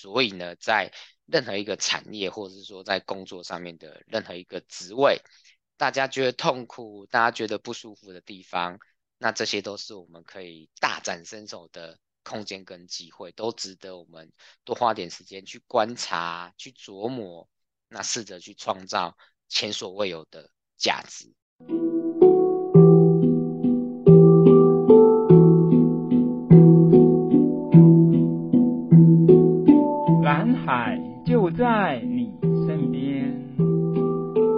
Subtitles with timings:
[0.00, 0.92] 所以呢，在
[1.24, 5.20] 任何一个产业，或者是说在工作上面的任何一个职位，
[5.76, 8.78] 大家觉得痛苦，大家觉得不舒服的地方，
[9.18, 14.32] 那这些都是我们可以大展身手的空间跟机会，都值得我们
[14.64, 17.48] 多花点时间去观察、去琢磨，
[17.88, 19.16] 那试着去创造
[19.48, 21.32] 前所未有的价值。
[30.66, 32.28] 海就在你
[32.66, 33.56] 身边，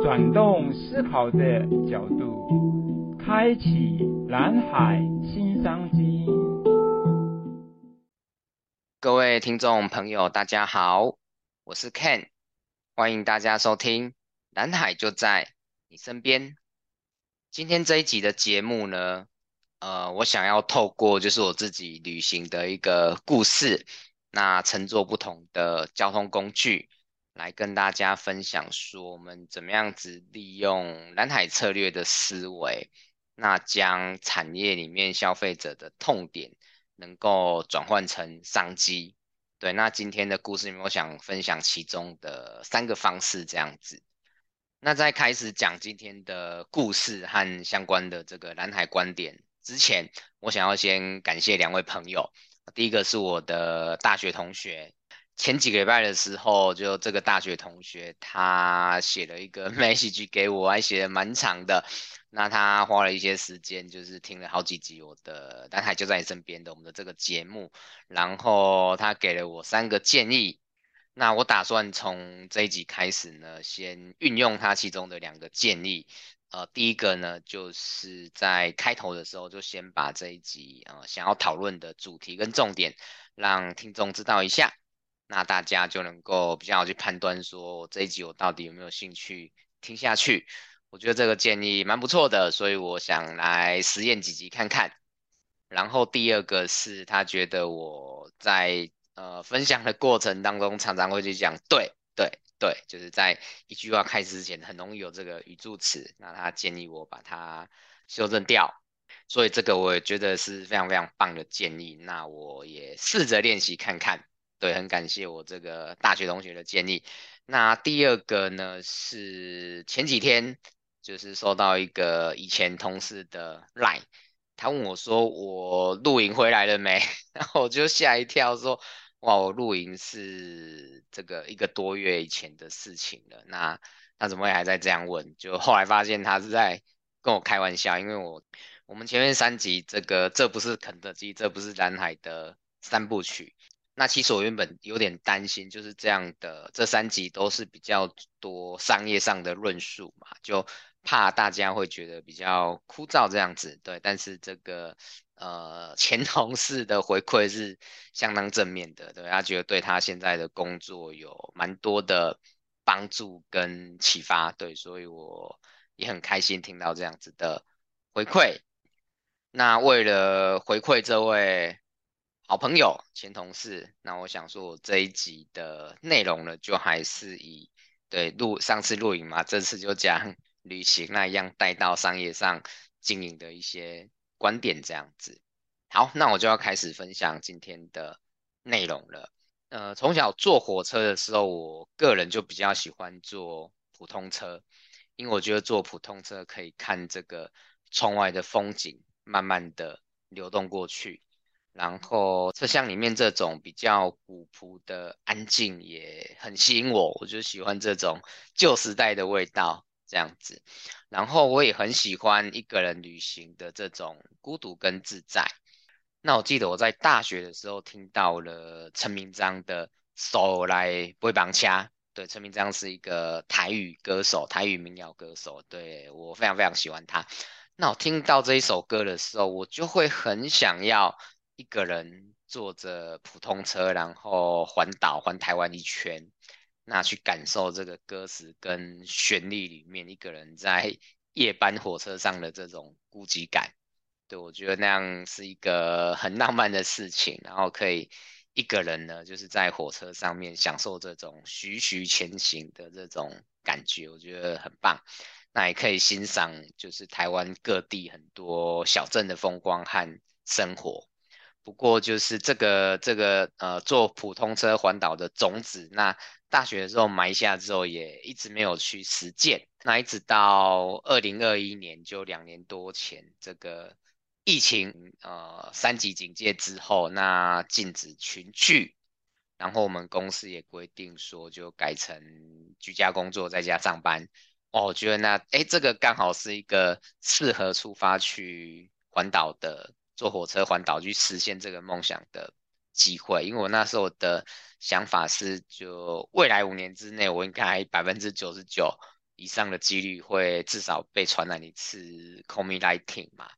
[0.03, 6.25] 转动思考的角度，开启蓝海新商机。
[8.99, 11.19] 各位听众朋友，大家好，
[11.65, 12.29] 我是 Ken，
[12.97, 14.11] 欢迎大家收听
[14.53, 15.53] 《蓝海就在
[15.89, 16.53] 你身边》。
[17.51, 19.27] 今天这一集的节目呢，
[19.81, 23.85] 呃，我想要透过就是我自己旅行的一个故事。
[24.41, 26.89] 那乘坐不同的交通工具，
[27.33, 32.89] 来跟大家分享说，我们怎么样子利用蓝海策略的思维，
[33.35, 36.53] 那将产业里面消费者的痛点，
[36.95, 39.17] 能够转换成商机。
[39.59, 44.01] 对，那今天的故事里面，我想分享其中的三个方式，这样子。
[44.79, 52.31] 那在开始讲今天的故事和相关的这个蓝海观点之前，我想要先感谢两位朋友。
[52.75, 54.93] 第一个是我的大学同学，
[55.37, 61.85] 前几个礼拜的时候，就这个大学同学他写了一个 message 给我，还写的蛮长的。
[62.31, 67.73] 那他花了一些时间，就是听了好几集我的《蓝海就在你身边》的我们的这个节目，
[68.07, 70.61] 然后他给了我三个建议。
[71.15, 76.07] 那我打算从这一集开始呢，先运用他其中的两个建议。
[76.51, 82.95] 呃，第一个呢，就是在开头的时候就先把这一集呃想要讨论的主题跟重点
[83.35, 84.73] 让听众知道一下，
[85.27, 90.47] 那大家就能够比较好去判断说这一集我到底有没有兴趣听下去。
[90.91, 94.91] 我觉得这个建议蛮不错的，所以我想来实验几集看看。
[95.69, 102.39] 然后第二个是他觉得我在呃分享的过程当中常常会去讲对对。
[102.61, 107.71] 对，就是在一句话开始之前，很容易有这个语助词，那他建议我把它
[108.09, 108.83] 修正掉，
[109.29, 114.25] 所以这个我也觉得是非常非常棒的建议，那我也试着练习看看。
[114.59, 117.05] 对，很感谢我这个大学同学的建议。
[117.47, 120.59] 那第二个呢，是前几天
[121.01, 124.03] 就是收到一个以前同事的 line，
[124.57, 127.01] 他问我说我露营回来了没？
[127.35, 128.81] 然后我就吓一跳说。
[129.21, 133.81] 哇，我露营是这个一个多月以前的事情了，那
[134.17, 135.35] 他怎么会还在这样问？
[135.37, 136.81] 就后来发现他是在
[137.21, 138.41] 跟我开玩笑，因为我
[138.87, 143.57] 我们前面三集这个这不是肯德基，这不是蓝海的三部曲。
[143.95, 150.65] 那其实我原本有点担心，就是这样的这三集都是比较多商业上的论述嘛，就
[151.03, 153.81] 怕大家会觉得比较枯燥这样子。
[153.83, 154.97] 对，但是这个。
[155.41, 157.79] 呃，前同事的回馈是
[158.13, 162.41] 相当正面的，对，他觉得对他现在的工作有蛮多的
[162.83, 165.61] 帮助跟启发，对，所以我
[165.95, 167.65] 也很开心听到这样子的
[168.13, 168.59] 回馈。
[169.53, 171.79] 那为了回馈这位
[172.49, 177.71] 好朋友、前同事，那我想说，我这一集的内容呢，就还是以
[178.09, 182.61] 对录上次录影嘛，这次就讲旅行那一样带到商业上
[183.01, 184.11] 经营的一些。
[184.39, 185.41] 观点这样子，
[185.89, 188.19] 好，那我就要开始分享今天的
[188.63, 189.31] 内容了。
[189.69, 194.63] 呃，从小坐火车的时候，我个人就比较喜欢坐普通车，
[195.17, 197.53] 因为我觉得坐普通车可以看这个
[197.91, 201.21] 窗外的风景慢慢的流动过去，
[201.73, 208.21] 然后车厢里面这种比较古朴的安静也很吸引我，我就喜欢这种
[208.55, 209.85] 旧时代的味道。
[210.09, 210.61] 这样子，
[211.11, 215.47] 然后我也很喜欢一个人旅行的这种孤独跟自在。
[216.21, 219.87] 那我记得我在大学的时候听到了陈明章的
[220.17, 227.25] 《手来不会绑掐》，对，陈明章是一个台语歌手，台语民谣歌手，对，我非常非常喜欢他。
[227.77, 231.17] 那我听到这一首歌的时候，我就会很想要
[231.55, 236.29] 一个人坐着普通车，然后环岛环台湾一圈。
[236.89, 240.97] 那去感受这个歌词跟旋律里面一个人在
[241.35, 243.73] 夜班火车上的这种孤寂感，
[244.27, 248.11] 对，我觉得那样是一个很浪漫的事情，然后可以
[248.55, 255.01] 一个人呢，就是在火车上面享受这种徐徐前行的这种感觉，我觉得很棒。
[255.53, 261.09] 那也可以欣赏就是台湾各地很多小镇的风光和生活。
[261.63, 266.17] 不过就是这个这个呃做普通车环岛的种子，那
[266.51, 269.69] 大学的时候埋下之后，也一直没有去实践。
[269.85, 273.97] 那一直到二零二一年，就两年多前，这个
[274.45, 278.97] 疫情呃三级警戒之后，那禁止群聚，
[279.57, 282.21] 然后我们公司也规定说，就改成
[282.79, 284.29] 居家工作，在家上班。
[284.71, 289.95] 哦，我觉得那哎，这个刚好是一个适合出发去环岛的。
[290.19, 292.53] 坐火车环岛去实现这个梦想的
[292.99, 294.45] 机会，因为我那时候的
[294.81, 298.93] 想法是，就未来五年之内，我应该百分之九十九
[299.37, 301.99] 以上的几率会至少被传染一次
[302.49, 303.49] COVID-19 嘛。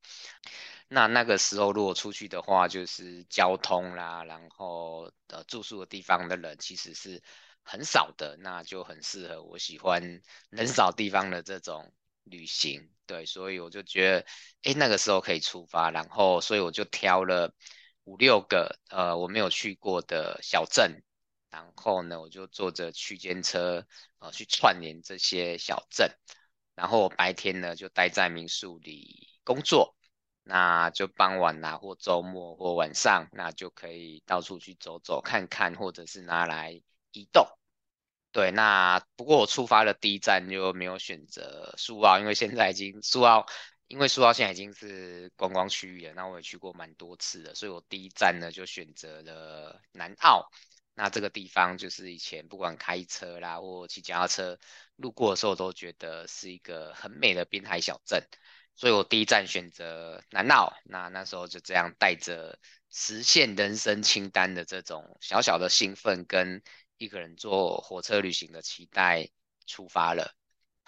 [0.88, 7.22] 那那个时候如果出去的话，就是交通啦，然后呃住宿的地方的人其实是
[7.62, 11.92] 很少的，那就很适合我喜欢人少地方的这种。
[12.24, 14.26] 旅行，对，所以我就觉得，
[14.62, 17.52] 哎，那个时候可以出发，然后，所以我就挑了
[18.10, 21.00] 五六个，呃，我没有去过的小镇，
[21.48, 23.86] 然后呢，我就坐着区间车，
[24.18, 26.10] 呃，去串联这些小镇，
[26.74, 29.94] 然后我白天呢就待在民宿里工作，
[30.42, 36.72] 那就傍晚啊，或周末或晚上，那就可以到处去走走看看，或者是拿来
[37.12, 37.46] 移动。
[38.32, 43.46] 对，那不过我出发的第一站就没有选择苏澳，因为现在已经苏澳，
[43.90, 46.14] 因为苏澳现在已经是观光区域了。
[46.14, 50.48] 那我也去过蛮多次的，所以我第一站呢就选择了南澳。
[50.94, 54.58] 那这个地方就是以前不管开车啦或骑脚踏车
[54.94, 58.22] 路过的时候，都觉得是一个很美的滨海小镇，
[58.76, 60.72] 所以我第一站选择南澳。
[60.84, 62.58] 那那时候就这样带着
[62.90, 66.62] 实现人生清单的这种小小的兴奋跟。
[67.00, 69.26] 一个人坐火车旅行的期待
[69.66, 70.34] 出发了。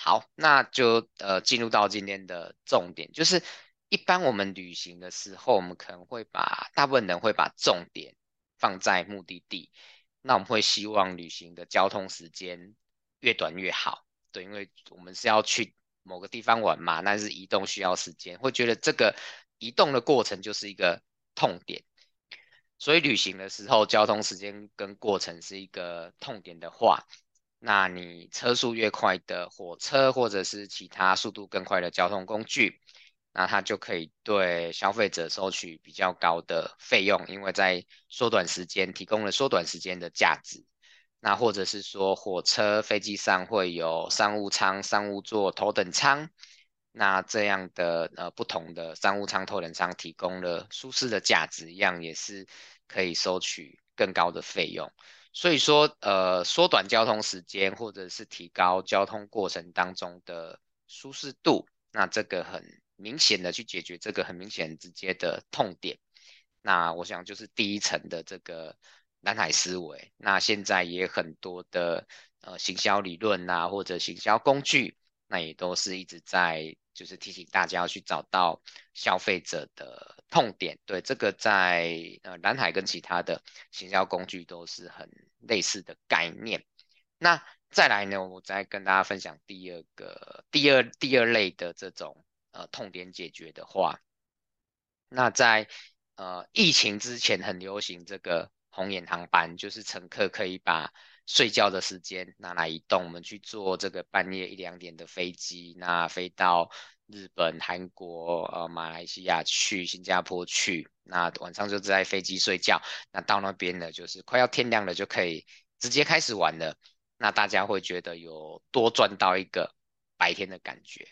[0.05, 3.41] 好，那就呃进入到今天的重点，就是
[3.89, 8.17] 一般我们旅行的时候，我们可能会把大部分人会把重点
[8.59, 9.71] 放在目的地，
[10.21, 12.75] 那我们会希望旅行的交通时间
[13.21, 15.73] 越短越好，对，因为我们是要去
[16.03, 19.15] 某个地方玩嘛，但是移动需要时间，会觉得这个
[19.59, 21.01] 移动的过程就是一个
[21.37, 21.85] 痛点。
[22.77, 27.07] 所以旅行的时候，交通时间跟过程是一个痛点的话，
[27.65, 32.81] 那你车速越快的火车或者是其他速度更快的交通工具，
[33.33, 40.65] 那它就可以对消费者收取比较高的费用，因为在缩短时间提供了缩短时间的价值。
[41.21, 46.29] 那或者是说火车、飞机上会有商务舱、商务座、头等舱。
[46.91, 52.45] 那这样的呃不同的商务舱、头等舱提供了舒适的价值，一样也是
[52.89, 54.91] 可以收取更高的费用。
[55.33, 65.99] 所以说呃缩短交通时间或者是提高交通过程当中的舒适度，那这个很明显的去解决这个很明显直接的痛点。
[66.61, 68.77] 那我想就是第一层的这个
[69.21, 70.13] 蓝海思维。
[70.17, 72.07] 那现在也很多的
[72.41, 74.97] 呃行销理论啊或者行销工具，
[75.27, 76.77] 那也都是一直在。
[76.95, 78.61] 就是提醒大家要去找到
[78.93, 86.65] 消费者的痛点，对，这个在呃蓝海跟其他的行销工具都是很类似的概念。
[87.19, 94.01] 那再来呢，我再跟大家分享第二个、第二、第二类的这种呃痛点解决的话，
[95.11, 95.69] 那在
[96.17, 100.95] 呃疫情之前很流行这个红眼航班，就是乘客可以把
[101.27, 106.71] 睡觉的时间拿来移动，我们去坐这个半夜一两点的飞机，那飞到
[107.13, 112.81] 日本、韩国、呃马来西亚去，新加坡去，那晚上就在飞机睡觉，
[113.13, 115.47] 那到那边呢，就是快要天亮了，就可以
[115.79, 116.75] 直接开始玩了。
[117.19, 119.73] 那大家会觉得有多赚到一个
[120.17, 121.07] 白天的感觉。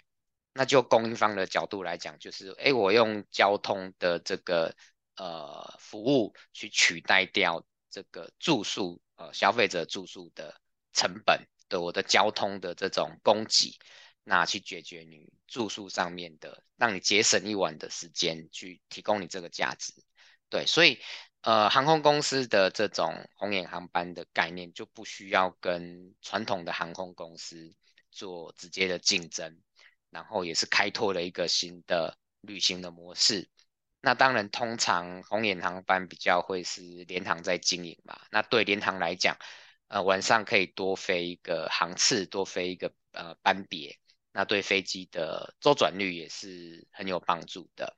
[0.52, 4.74] 那就供应方的角度来讲，就是哎，我用交通的这个
[5.16, 9.00] 呃服务去取代掉这个住宿。
[9.16, 10.58] 呃，消费者住宿的
[10.94, 13.78] 成本，对我的交通的这种供给，
[14.30, 19.92] 那去解决你住宿上面的，让你节省一晚的时间，去提供你这个价值。
[20.48, 21.00] 对，所以
[21.40, 27.74] 呃，航空公司的这种红眼航班的概念，就不需要跟传统的航空公司
[28.12, 29.60] 做直接的竞争，
[30.10, 33.50] 然后也是开拓了一个新的旅行的模式。
[34.00, 38.20] 那当然，通常红眼航班比较会是联航在经营嘛。
[38.30, 39.36] 那对联航来讲，
[39.88, 43.98] 呃，晚上可以多飞一个航次，多飞一个呃班别，
[44.32, 47.96] 那对飞机的周转率也是很有帮助的。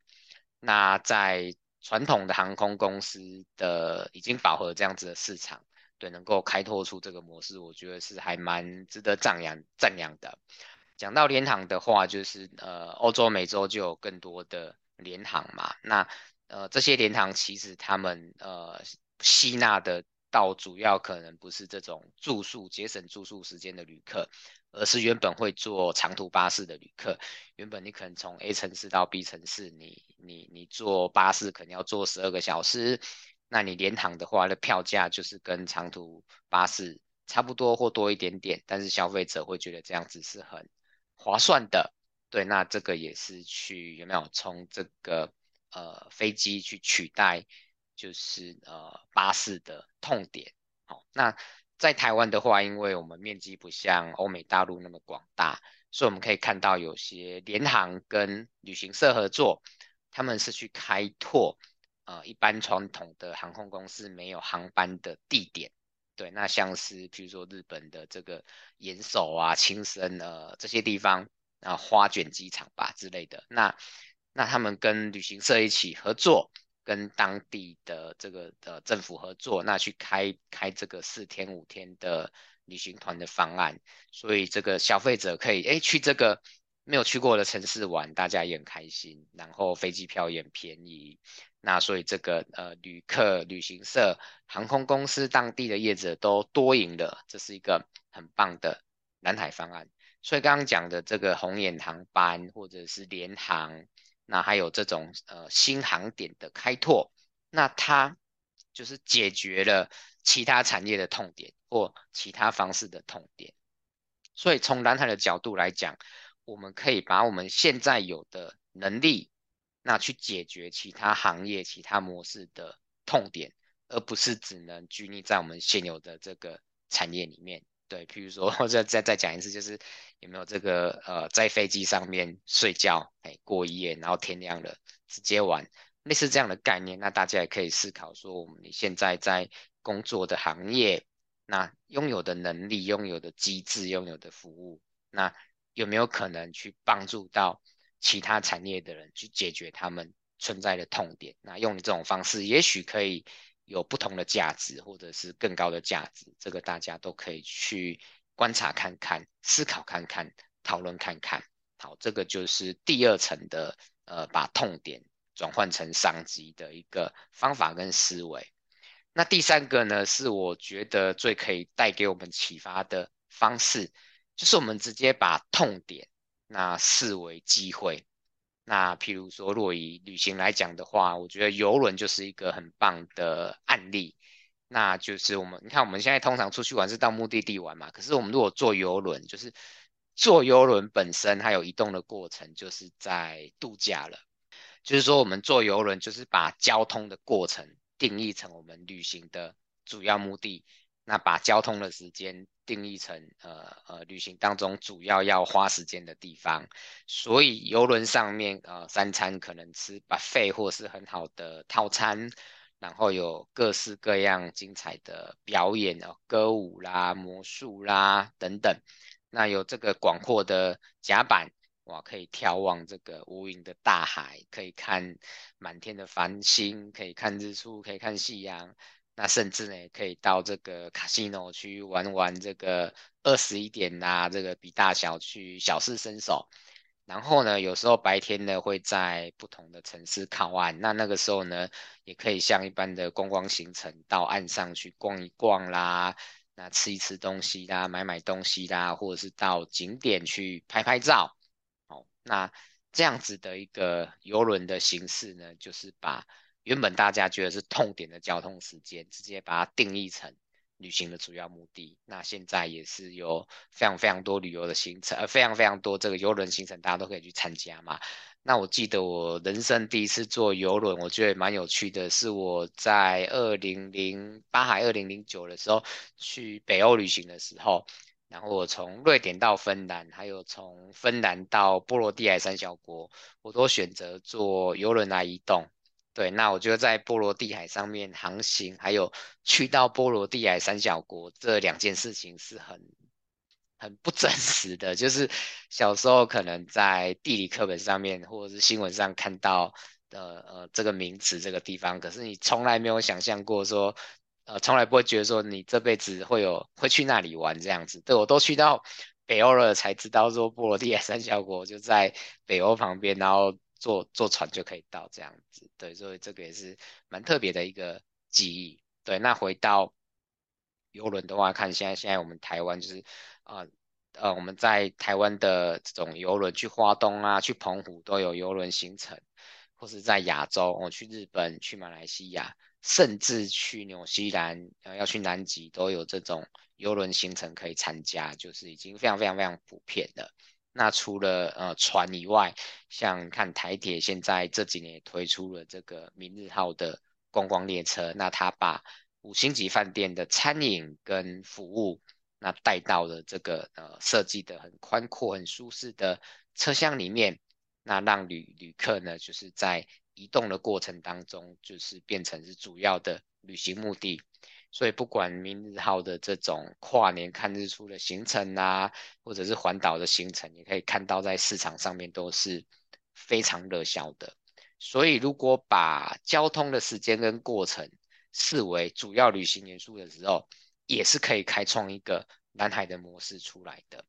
[0.60, 5.64] 那在传统的航空公司的已经饱和这样子的市场，
[5.98, 10.38] 对，能够开拓出这个模式，我觉得是还蛮值得赞扬赞扬的。
[10.96, 14.76] 讲到联航的话，就是呃，欧洲、美洲就有更多的。
[14.98, 16.06] 联航嘛，那
[16.46, 18.80] 呃，这些联航其实他们呃
[19.18, 24.28] 吸纳的到主要可能不是这种住宿节省住宿时间的旅客，
[24.72, 27.16] 而是原本会坐长途巴士的旅客。
[27.56, 32.98] 原本你可能从 A 城市到 B 城市，你你你坐巴士可能要坐十二个小时，
[33.48, 40.68] 那你连躺的话，的票价就是跟长途巴士差不多或多一点点，但是消费者会觉得这样子是很
[41.16, 41.92] 划算的。
[42.30, 45.30] 对，那这个也是去有没有从这个
[45.72, 47.44] 呃飞机去取代，
[48.02, 50.52] 就是呃巴士的痛点。
[50.86, 51.36] 好，那
[51.78, 59.62] 在台湾的话，因为我们面积不像欧美大陆那么广大，所以我们可以看到有些联航跟旅行社合作，
[60.10, 61.56] 他们是去开拓
[62.06, 65.70] 呃一般传统的航空公司没有航班的地点。
[66.16, 68.44] 对，那像是譬如说日本的这个
[68.78, 71.28] 岩手啊、青森呃这些地方。
[71.62, 73.72] 啊，花卷机场吧之类的，那
[74.32, 76.50] 那他们跟旅行社一起合作，
[76.84, 82.32] 跟当地的这个的政府合作，那去开开这个四天五天的
[82.64, 86.40] 旅行团的方案，所以这个消费者可以诶去这个
[86.84, 91.18] 没有去过的城市玩，大家也很开心，然后飞机票也很便宜，
[91.60, 98.82] 那所以这个呃旅客、旅行社、航空公司、当地的业者都多赢了，这是一个很棒的
[99.20, 99.88] 南海方案。
[100.22, 103.86] 所以刚刚讲的这个红眼航班或者是联航，
[104.26, 107.12] 那还有这种呃新航点的开拓，
[107.50, 108.16] 那它
[108.72, 109.90] 就是解决了
[110.22, 113.52] 其他产业的痛点或其他方式的痛点。
[114.34, 115.96] 所以从蓝海的角度来讲，
[116.44, 119.30] 我们可以把我们现在有的能力，
[119.82, 123.52] 那去解决其他行业、其他模式的痛点，
[123.88, 127.62] 而不是只能拘泥在我们现有的这个产业里面。
[127.92, 129.78] 对，譬如说，或者再再讲一次，就是
[130.20, 134.74] 有没有这个呃，在飞机上面睡觉，哎，过一夜，然后天亮了
[135.06, 135.68] 直接玩，
[136.02, 139.50] 类似这样的概念，那大家也可以思考说，我们你现在在
[139.82, 141.04] 工作的行业，
[141.44, 144.80] 那拥有的能力、拥有的机制、拥有的服务，
[145.10, 145.34] 那
[145.74, 147.60] 有没有可能去帮助到
[148.00, 151.36] 其他产业的人去解决他们存在的痛点？
[151.42, 153.26] 那用这种方式，也许可以。
[153.72, 157.98] 有不同的价值，或者是更高的价值，这个大家都可以去
[158.34, 160.30] 观察看看、思考看看、
[160.62, 161.42] 讨论看看。
[161.78, 163.74] 好，这个就是第二层的，
[164.04, 165.02] 呃，把痛点
[165.34, 168.46] 转换成商机的一个方法跟思维。
[169.14, 173.90] 那第三个呢，是我觉得最可以带给我们启发的方式，
[174.36, 176.08] 就是我们直接把痛点
[176.46, 178.06] 那视为机会。
[178.64, 184.16] 那譬如说，若以旅行来讲的话，我觉得游轮就是一个很棒的案例。
[184.68, 189.52] 那就是我们，你看我们现在通常出去玩是到目的地玩嘛，可是我们如果坐邮轮，就是
[190.14, 194.18] 坐邮轮本身还有移动的过程，就是在度假了。
[194.82, 199.54] 就是说，我们坐邮轮就是把交通的过程定义成我们旅行的
[199.84, 200.64] 主要目的。
[201.04, 206.68] 那把交通的时间定义成呃呃旅行当中主要要花时间的地方，
[207.06, 212.30] 所以游轮上面呃三餐可能吃 buffet 或是很好的套餐，
[212.78, 218.76] 然后有各式各样精彩的表演哦，歌舞啦、魔术啦等等。
[219.30, 221.50] 那有这个广阔的甲板
[221.84, 225.16] 哇，可以眺望这个无垠的大海，可以看
[225.58, 228.76] 满天的繁星，可以看日出，可以看夕阳。
[229.14, 236.48] 那甚至呢，可以到这个卡西诺去玩玩这个二十一点呐、啊，这个比大小去小试身手。
[237.04, 241.68] 然后呢，有时候白天呢会在不同的城市靠岸，那那个时候呢，
[242.04, 246.16] 也可以像一般的观光行程到岸上去逛一逛啦，
[246.54, 251.36] 那吃一吃东西啦，买买东西啦，或者是到景点去拍拍照。
[251.88, 252.50] 哦，那
[252.92, 256.26] 这样子的一个游轮的形式呢，就是把。
[256.64, 260.34] 原本大家觉得是痛点的交通时间，直接把它定义成
[260.76, 261.96] 旅行的主要目的。
[262.04, 267.98] 那现在也是有非常非常多旅游的行程，呃，非常非常多这个邮轮行程，大家都可以去参加嘛。
[268.44, 275.84] 那我记得我人生第一次坐邮轮，我觉得蛮有趣的，是我在二零零八还二零零九的时候
[276.16, 277.86] 去北欧旅行的时候，
[278.28, 283.08] 然后我从瑞典到芬兰，还有从芬兰到波罗的海三小国，
[283.42, 285.64] 我都选择坐邮轮来移动。
[286.14, 289.10] 对，那我觉得在波罗的海上面航行，还有
[289.44, 292.78] 去到波罗的海三小国这两件事情是很
[293.78, 294.94] 很不真实的。
[294.94, 295.30] 就是
[295.70, 299.72] 小时候可能在地理课本上面或者是新闻上看到
[300.10, 303.96] 的呃这个名词这个地方，可是你从来没有想象过说，
[304.44, 308.02] 呃从来不会觉得说你这辈子会有会去那里玩这样子。
[308.02, 308.82] 对，我都去到
[309.24, 312.14] 北欧了才知道说波罗的海三小国就在
[312.44, 313.56] 北欧旁边，然后。
[313.82, 315.68] 坐坐船就可以到这样子。
[315.76, 318.80] 对，所以这个也是蛮特别的一个记忆。
[319.02, 319.92] 对，那回到
[320.92, 323.04] 游轮的话，看现在现在我们台湾就是
[323.42, 323.66] 啊
[324.12, 329.20] 呃，我们在台湾的这种游轮去花东啊，去澎湖都有游轮行程，
[329.74, 332.54] 或是在亚洲我、哦、去日本、去马来西亚。
[332.84, 340.34] 甚至去纽西兰，呃，要去南极都有这种游轮行程可以参加，就是已经非常非常非常普遍了。
[340.72, 342.54] 那除了呃船以外，
[342.88, 347.00] 像看台铁现在这几年也推出了这个明日号的
[347.30, 348.82] 观光列车，那它把
[349.20, 352.00] 五星级饭店的餐饮跟服务，
[352.38, 356.20] 那带到了这个呃设计的很宽阔、很舒适的
[356.54, 357.38] 车厢里面，
[357.82, 364.20] 那让旅旅客呢就是在移动的过程当中，就是变成是主要的旅行目的，
[364.72, 368.90] 所以不管明日号的这种跨年看日出的行程啊，
[369.22, 372.64] 或者是环岛的行程，你可以看到在市场上面都是
[373.14, 374.34] 非常热销的。
[374.78, 377.88] 所以如果把交通的时间跟过程
[378.32, 380.48] 视为主要旅行元素的时候，
[380.86, 384.02] 也是可以开创一个南海的模式出来的。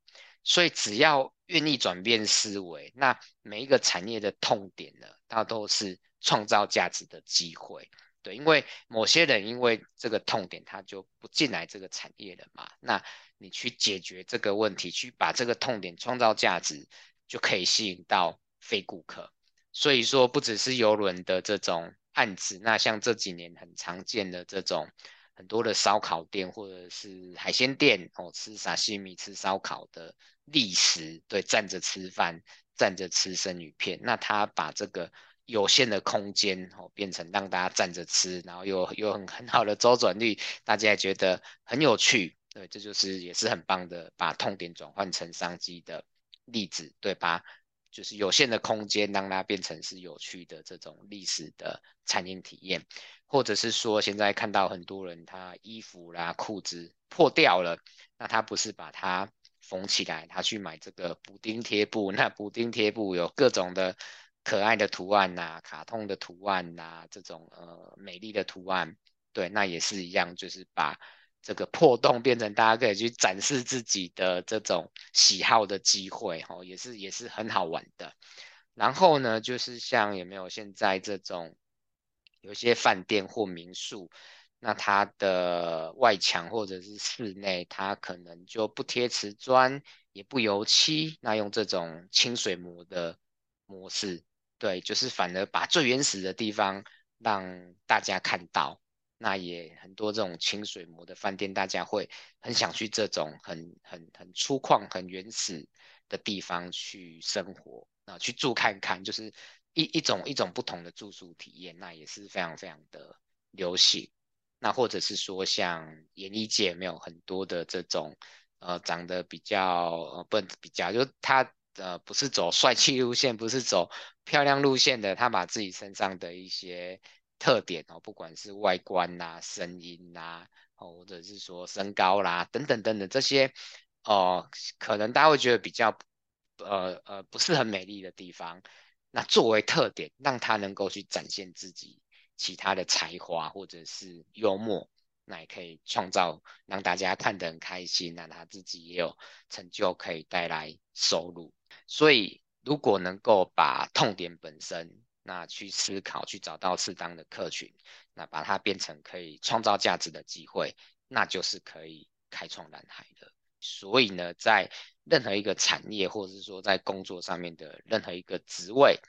[0.46, 7.90] 所以只要愿意转变思维，那每一个产业的痛点呢，它都是创造价值的机会。
[8.24, 12.68] 对，因为某些人因为这个痛点，他就不进来这个产业了嘛。
[12.80, 13.04] 那
[13.38, 16.88] 你去解决这个问题，去把这个痛点创造价值，
[17.28, 19.32] 就可以吸引到非顾客。
[19.72, 24.90] 所以说，不只是游轮的这种案子，那像这几年很常见的这种。
[25.36, 30.14] 很多的烧烤店或者是海鲜店哦，吃沙西米、吃烧烤的
[30.46, 32.40] 历史，对，站着吃饭，
[32.76, 34.00] 站着吃生鱼片。
[34.04, 35.12] 那他把这个
[35.46, 42.38] 有限的空间哦，变成让大家站着吃，然后又有很很好的周转率，大家也觉得很有趣。
[42.50, 46.06] 对，这就是也是很棒的，把痛点转换成商机的
[46.46, 47.44] 例子，对吧？
[47.92, 52.84] 就是有限的空间，让它变成是有趣的这种历史的餐饮体验。
[53.26, 57.80] 或者是说，现在看到很多人他衣服啦、裤子破掉了，
[58.18, 59.28] 那他不是把它
[59.62, 62.12] 缝起来，他去买这个补丁贴布。
[62.12, 63.96] 那补丁贴布有各种的
[64.44, 68.96] 可爱的图案呐、卡通的图案呐，这种呃美丽的图案，
[69.32, 71.00] 对，那也是一样，就是把
[71.42, 78.14] 这个破洞变成大家可以去展示自己的这种喜好的机会，吼，也是也是很好玩的。
[78.74, 81.56] 然后呢，就是像有没有现在这种。
[82.42, 84.12] 有些饭店或民宿，
[84.60, 93.18] 那它的外墙或者是室内，它可能就不贴瓷砖，也不油漆，那用这种清水模的
[93.66, 94.22] 模式，
[94.64, 96.82] 对，就是反而把最原始的地方
[97.18, 97.44] 让
[97.86, 98.80] 大家看到。
[99.18, 105.68] 那也很多这种清水模的饭店，大家会很想去这种很很很粗犷、很原始
[106.08, 109.34] 的地方去生活，那去住看看，就是。
[109.76, 113.18] 一一种一种不同的住宿体验，那也是非常非常的
[113.50, 114.08] 流行。
[114.60, 118.16] 那或者是说，像演艺界没有很多的这种
[118.60, 123.90] 呃长得比较呃不比较，就他呃不是走帅气路线，不是走
[124.24, 127.00] 漂亮路线的，他把自己身上的一些
[127.40, 133.54] 特点哦，不管是外观啦、声音啦，哦或者是说身高啦等等等等这些
[134.06, 135.98] 哦、可能大家会觉得比较
[136.58, 138.62] 呃呃不是很美丽的地方。
[139.12, 142.02] 那作为特点，让他能够去展现自己
[142.36, 144.90] 其他的才华或者是幽默，
[145.24, 149.18] 那也可以创造让大家看得很开心，那他自己也有
[149.50, 151.54] 成就，可以带来收入。
[151.88, 157.74] 所以，如果能够把痛点本身，那去思考，去找到适当的客群，
[158.14, 160.76] 那把它变成可以创造价值的机会，
[161.08, 163.32] 那就是可以开创蓝海的。
[163.60, 164.70] 所以呢，在
[165.06, 169.00] 任何一个产业，或者是说在工作上面的任何一个职位，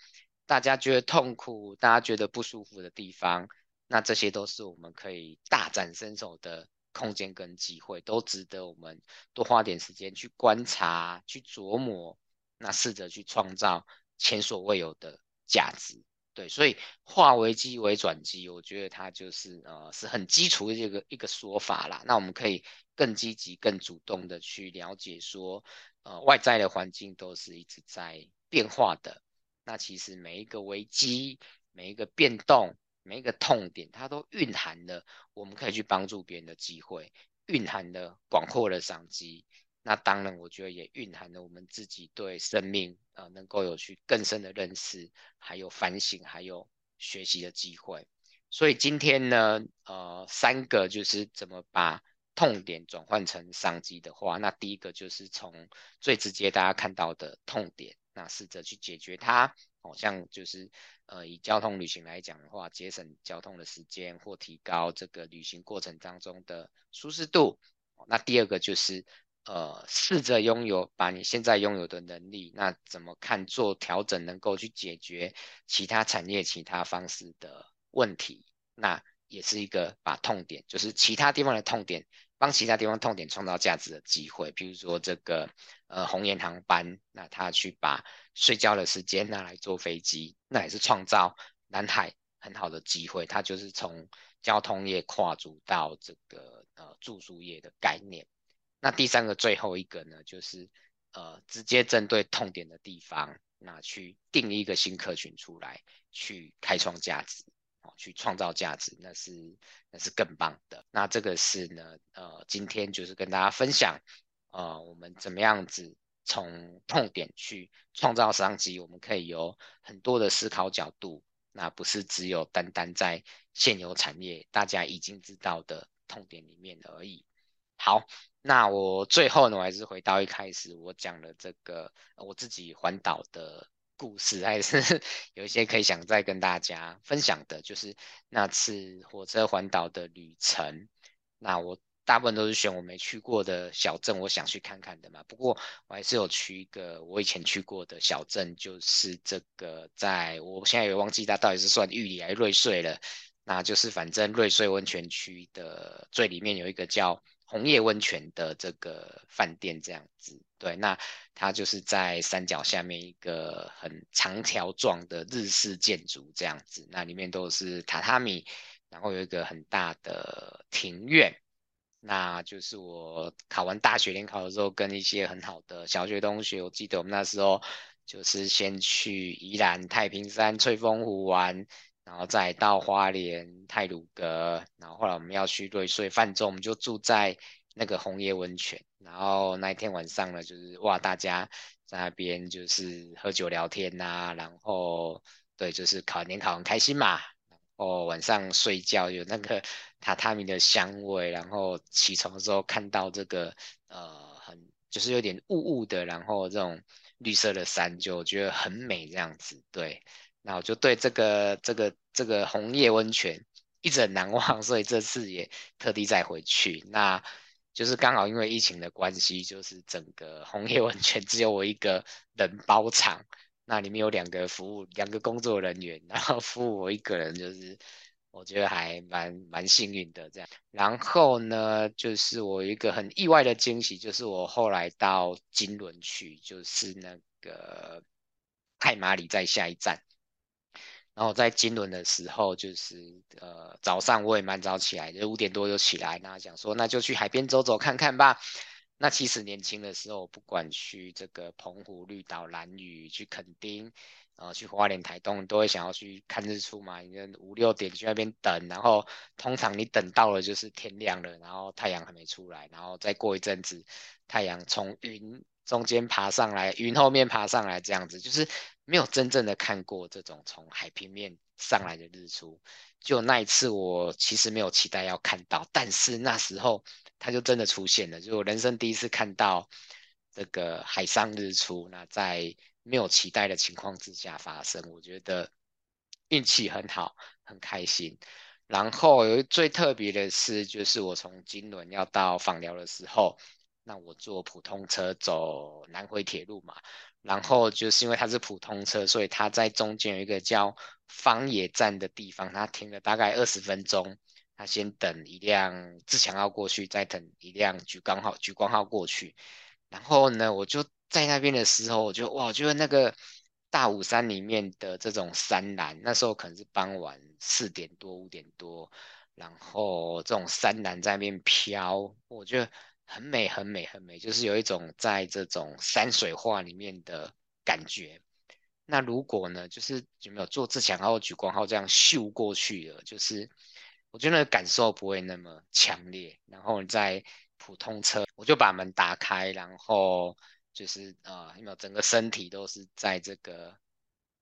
[0.47, 3.49] 大家觉得痛苦、大家觉得不舒服的地方，
[3.89, 12.17] 那这些都是我们可以大展身手的空间跟机会，都值得我们多花点时间去观察、去琢磨，
[12.59, 13.87] 那试着去创造
[14.19, 16.03] 前所未有的价值。
[16.35, 22.03] 对，所以化危机为转机，我觉得它就是呃是很基础的一个一个说法啦。
[22.07, 22.65] 那我们可以
[22.97, 25.65] 更积极、更主动的去了解说，
[26.03, 29.23] 呃，外在的环境都是一直在变化的。
[29.63, 31.39] 那其实每一个危机、
[31.71, 37.13] 每一个变动、每一个痛点，它都蕴含了我们可以去帮助别人的机会，
[37.47, 39.45] 蕴含了广阔的商机。
[39.87, 46.67] 那当然，我觉得也蕴含了我们自己对生命呃能够有去更深的认识，还有反省，还有
[46.97, 48.09] 学习的机会。
[48.49, 52.03] 所以今天呢，呃，三个就是怎么把
[52.35, 55.69] 痛点转换成商机的话，那第一个就是从
[56.01, 59.55] 最直接大家看到的痛点，那试着去解决它。
[59.83, 60.71] 好像就是
[61.05, 67.61] 呃，以交通旅行来讲的话，节省交通的时间或提高这个旅行过程当中的舒适度。
[68.09, 69.05] 那第二个就是
[69.45, 75.35] 呃，试着拥有把你现在拥有的能力，那怎么看做调整，能够去解决
[75.67, 78.47] 其他产业其他方式的问题。
[78.75, 82.07] 那也是一个把痛点，就是其他地方的痛点，
[82.39, 84.51] 帮其他地方痛点创造价值的机会。
[84.53, 85.51] 比如说这个
[85.89, 88.03] 呃红眼航班，那他去把
[88.35, 91.37] 睡觉的时间拿来坐飞机，那也是创造
[91.69, 93.27] 南海很好的机会。
[93.27, 94.09] 它就是从
[94.41, 98.27] 交通业跨足到这个呃住宿业的概念。
[98.85, 100.69] 那第三个最后一个呢，就是
[101.13, 105.81] 呃直接针对痛点的地方，那去定一个新客群出来，
[106.13, 107.43] 去开创价值。
[107.81, 109.31] 哦去创造价值，那是
[109.91, 110.83] 那是更棒的。
[110.91, 114.01] 那这个是呢，呃，今天就是跟大家分享，
[114.53, 115.95] 呃，我们怎么样子
[116.25, 118.81] 从痛点去创造商机。
[118.81, 127.27] 我们可以有很多的思考角度，那不是只有单单在现有产业大家已经知道的痛点里面而已。
[127.77, 128.07] 好，
[128.47, 133.67] 那我最后呢，我还是回到一开始我讲的这个我自己环岛的。
[133.97, 135.01] 故事还是
[135.35, 137.95] 有一些可以想再跟大家分享的，就是
[138.29, 140.89] 那次火车环岛的旅程。
[141.39, 145.23] 那我大部分都是选我没去过的小镇，我想去看看的嘛。
[145.29, 152.99] 不过我还是有去一个我以前去过的小镇，就是这个在我现在也忘记它到底是算玉里还是瑞穗了。
[153.45, 160.43] 那就是反正瑞穗温泉区的最里面有一个叫红叶温泉的这个饭店，这样子。
[160.59, 160.99] 对，那
[161.35, 168.47] 它就是在山脚下面一个很长条状的日式建筑这样子，那里面都是榻榻米，
[168.89, 171.35] 然后有一个很大的庭院。
[172.01, 177.63] 那就是我考完大学联考的时候，跟一些很好的小学同学，我记得我们那时候
[178.05, 181.67] 就是先去宜兰太平山翠峰湖玩。
[182.05, 187.37] 然后再到花莲太鲁阁，然后后来我们要去瑞穗泛舟，我们就住在
[187.75, 188.81] 那个红叶温泉。
[188.99, 191.49] 然后那一天晚上呢，就是哇，大家
[191.87, 195.23] 在那边就是喝酒聊天呐、然后
[195.57, 197.19] 对，就是考年考很开心嘛。
[197.49, 199.61] 然后晚上睡觉有那个
[200.01, 203.55] 榻榻米的香味，然后起床的时候看到这个
[203.89, 206.81] 呃很就是有点雾雾的，然后这种
[207.19, 210.03] 绿色的山，就觉得很美这样子，对。
[210.47, 213.43] 那我就对这个这个这个红叶温泉
[213.81, 216.85] 一直很难忘，所以这次也特地再回去。
[216.91, 217.23] 那
[217.73, 222.05] 就是刚好因为疫情的关系，就是整个红叶温泉只有我一个
[222.35, 223.25] 人包场，
[223.65, 227.79] 那里面有两个服务两个工作人员，然后服务我一个人，就是
[228.31, 230.49] 我觉得还蛮蛮幸运的这样。
[230.71, 238.05] 然后呢，就是我一个很意外的惊喜，就是我后来到金轮去，就是那个
[238.79, 239.99] 太麻里在下一站。
[241.15, 242.97] 然后在金仑的时候，就是
[243.41, 248.39] 呃早上我也蛮早起来，就五点多就起来，然后想说那就去海边走走看看吧。
[248.97, 253.93] 那其实年轻的时候，不管去这个澎湖、绿岛、兰屿、去垦丁，
[254.37, 257.01] 然呃去花莲、台东，都会想要去看日出嘛。
[257.01, 263.85] 你五六点去那边等，然后通常你等到了就是天亮了，然后太阳还没出来，然后再过一阵子，
[264.29, 268.49] 太阳从云中间爬上来，云后面爬上来，这样子就是。
[268.87, 272.61] 没有真正的看过这种从海平面上来的日出，
[273.01, 276.85] 就那一次我其实没有期待要看到，但是那时候
[277.19, 279.67] 它就真的出现了，就我人生第一次看到
[280.35, 281.89] 这个海上日出。
[281.91, 285.51] 那在没有期待的情况之下发生，我觉得
[286.29, 288.19] 运气很好，很开心。
[288.67, 293.39] 然后有最特别的是，就是我从金轮要到访寮的时候，
[293.85, 296.75] 那我坐普通车走南回铁路嘛。
[297.23, 300.77] 然后就是因为它是普通车，所以它在中间有一个叫
[301.09, 304.19] 方野站的地方，它停了大概二十分钟，
[304.57, 309.35] 它先等一辆自强号过去，再等一辆莒光号莒光号过去。
[309.89, 313.15] 然后呢，我就在那边的时候，我就哇，我觉得那个
[313.71, 318.91] 大武山里面的这种山岚，那时候可能是傍晚四点多五点多，
[319.35, 322.71] 然后这种山岚在那边飘，我觉得。
[323.07, 327.33] 很美，很美，很美，就是有一种在这种山水画里面的
[327.65, 328.21] 感觉。
[328.87, 333.49] 那如果呢，就是有没有坐自强号、莒光号这样秀过去了，就是
[334.11, 336.39] 我觉得那个感受不会那么强烈。
[336.47, 337.23] 然后你在
[337.57, 340.37] 普通车，我就把门打开，然后
[340.73, 343.77] 就是呃，有没有整个身体都是在这个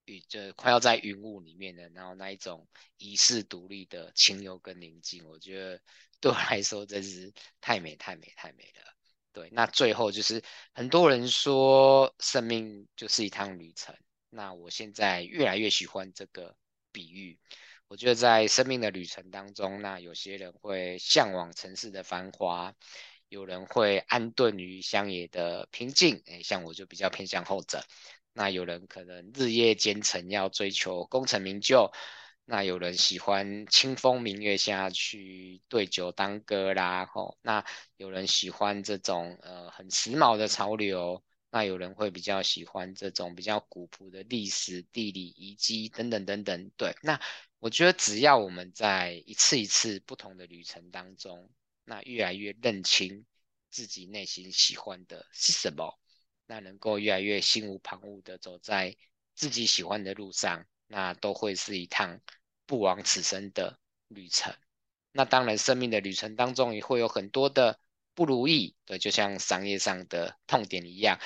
[0.07, 5.81] 云，就快要在云雾里面的，然后那一种遗世独立的清幽跟宁静，我觉得。
[6.22, 8.94] 对我来说真是太美太美太美了。
[9.32, 10.40] 对，那最后就是
[10.72, 13.94] 很多人说生命就是一趟旅程，
[14.30, 16.54] 那我现在越来越喜欢这个
[16.92, 17.38] 比喻。
[17.88, 22.72] 我觉得在生命的旅程当中，那有些人会向往城市的繁华，
[23.28, 27.85] 有人会安顿于乡野的平静，诶，像我就比较偏向后者。
[28.32, 31.90] 那有人可能日夜兼程要追求功成名就。
[32.44, 37.38] 那有人喜欢清风明月下去对酒当歌啦，吼。
[37.40, 37.64] 那
[37.96, 46.70] 有人喜欢这种呃很时髦的潮流，那有人会比较喜欢这种比较古朴的历史、地理遗迹等等等等。
[46.76, 47.18] 对，那
[47.61, 51.48] 我觉得只要我们在一次一次不同的旅程当中，
[51.85, 53.24] 那越来越认清
[53.70, 55.96] 自己内心喜欢的是什么，
[56.46, 58.96] 那能够越来越心无旁骛的走在
[59.35, 60.66] 自己喜欢的路上。
[60.87, 62.21] 那都会是一趟
[62.66, 64.55] 不枉此生的旅程。
[65.12, 67.79] 那当然，生命的旅程当中也会有很多的
[68.14, 71.18] 不如意，对，就像商业上的痛点一样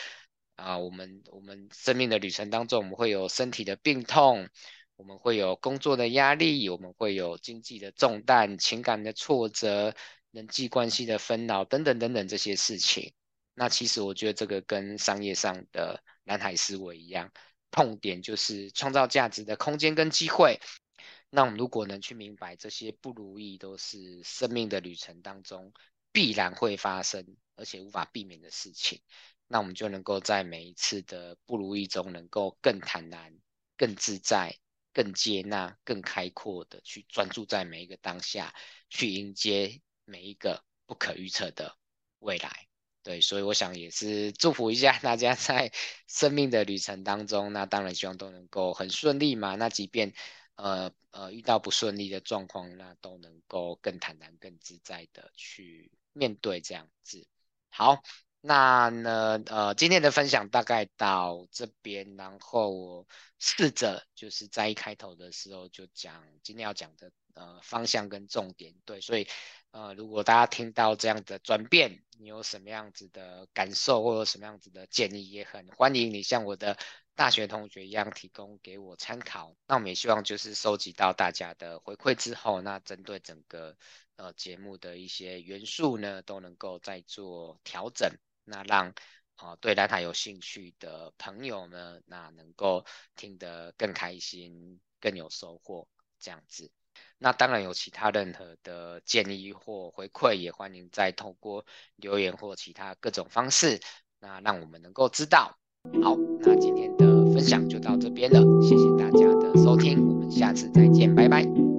[0.57, 0.77] 啊。
[0.77, 4.49] 我们我们生命的旅程当中，我们会有身体的病痛，
[4.97, 9.95] 我们会有工作的压力，我们会有经济的重担、情感的挫折、
[10.33, 13.12] 人际关系的纷扰等等等等这些事情。
[13.55, 17.31] 那其实我觉得这个跟商业上的蓝海思维一样。
[17.70, 20.61] 痛点就是创造价值的空间跟机会。
[21.29, 25.72] 那我们如果能去明白这些不如意都是生命的旅程当中
[26.12, 29.02] 必然会发生，而且无法避免的事情，
[29.46, 33.38] 那我们就能够在每一次的不如意中，能够更坦然、
[33.76, 34.57] 更自在、
[34.94, 38.55] 更接纳、更开阔的去专注在每一个当下，
[38.88, 41.76] 去迎接每一个不可预测的
[42.20, 42.65] 未来。
[43.07, 45.71] 对，所以我想也是祝福一下大家在
[46.09, 49.55] 生命的旅程当中，那当然希望都能够很顺利嘛。
[49.55, 50.12] 那即便
[50.57, 57.25] 呃呃遇到不顺利的状况，那都能够更坦然、更自在的去面对这样子。
[57.69, 58.03] 好，
[58.40, 63.07] 那呢呃今天的分享大概到这边，然后我
[63.38, 68.75] 试着就是在一开头的时候就讲今天要讲的呃方向跟重点。
[68.85, 69.29] 对，所以。
[69.72, 76.79] 呃，如果大家听到这样的转变，你有什么样子的感受，或者什么样子的建议，也很欢迎你像我的
[77.14, 79.55] 大学同学一样提供给我参考。
[79.66, 83.76] 那我们也希望就是收集到大家的回馈之后，那针对整个
[84.16, 88.11] 呃节目的一些元素呢，都能够再做调整，
[88.44, 88.94] 那让
[89.35, 95.87] 啊、对蓝海有兴趣的朋友呢，那能够听得更开心，更有收获，
[96.18, 96.70] 这样子。
[97.18, 101.64] 那当然有其他任何的建议或回馈，也欢迎再透过
[101.96, 103.80] 留言或其他各种方式，
[104.20, 105.56] 那让我们能够知道。
[106.02, 111.76] 好，那今天的分享就到这边了，谢谢大家的收听，我们下次再见，拜拜。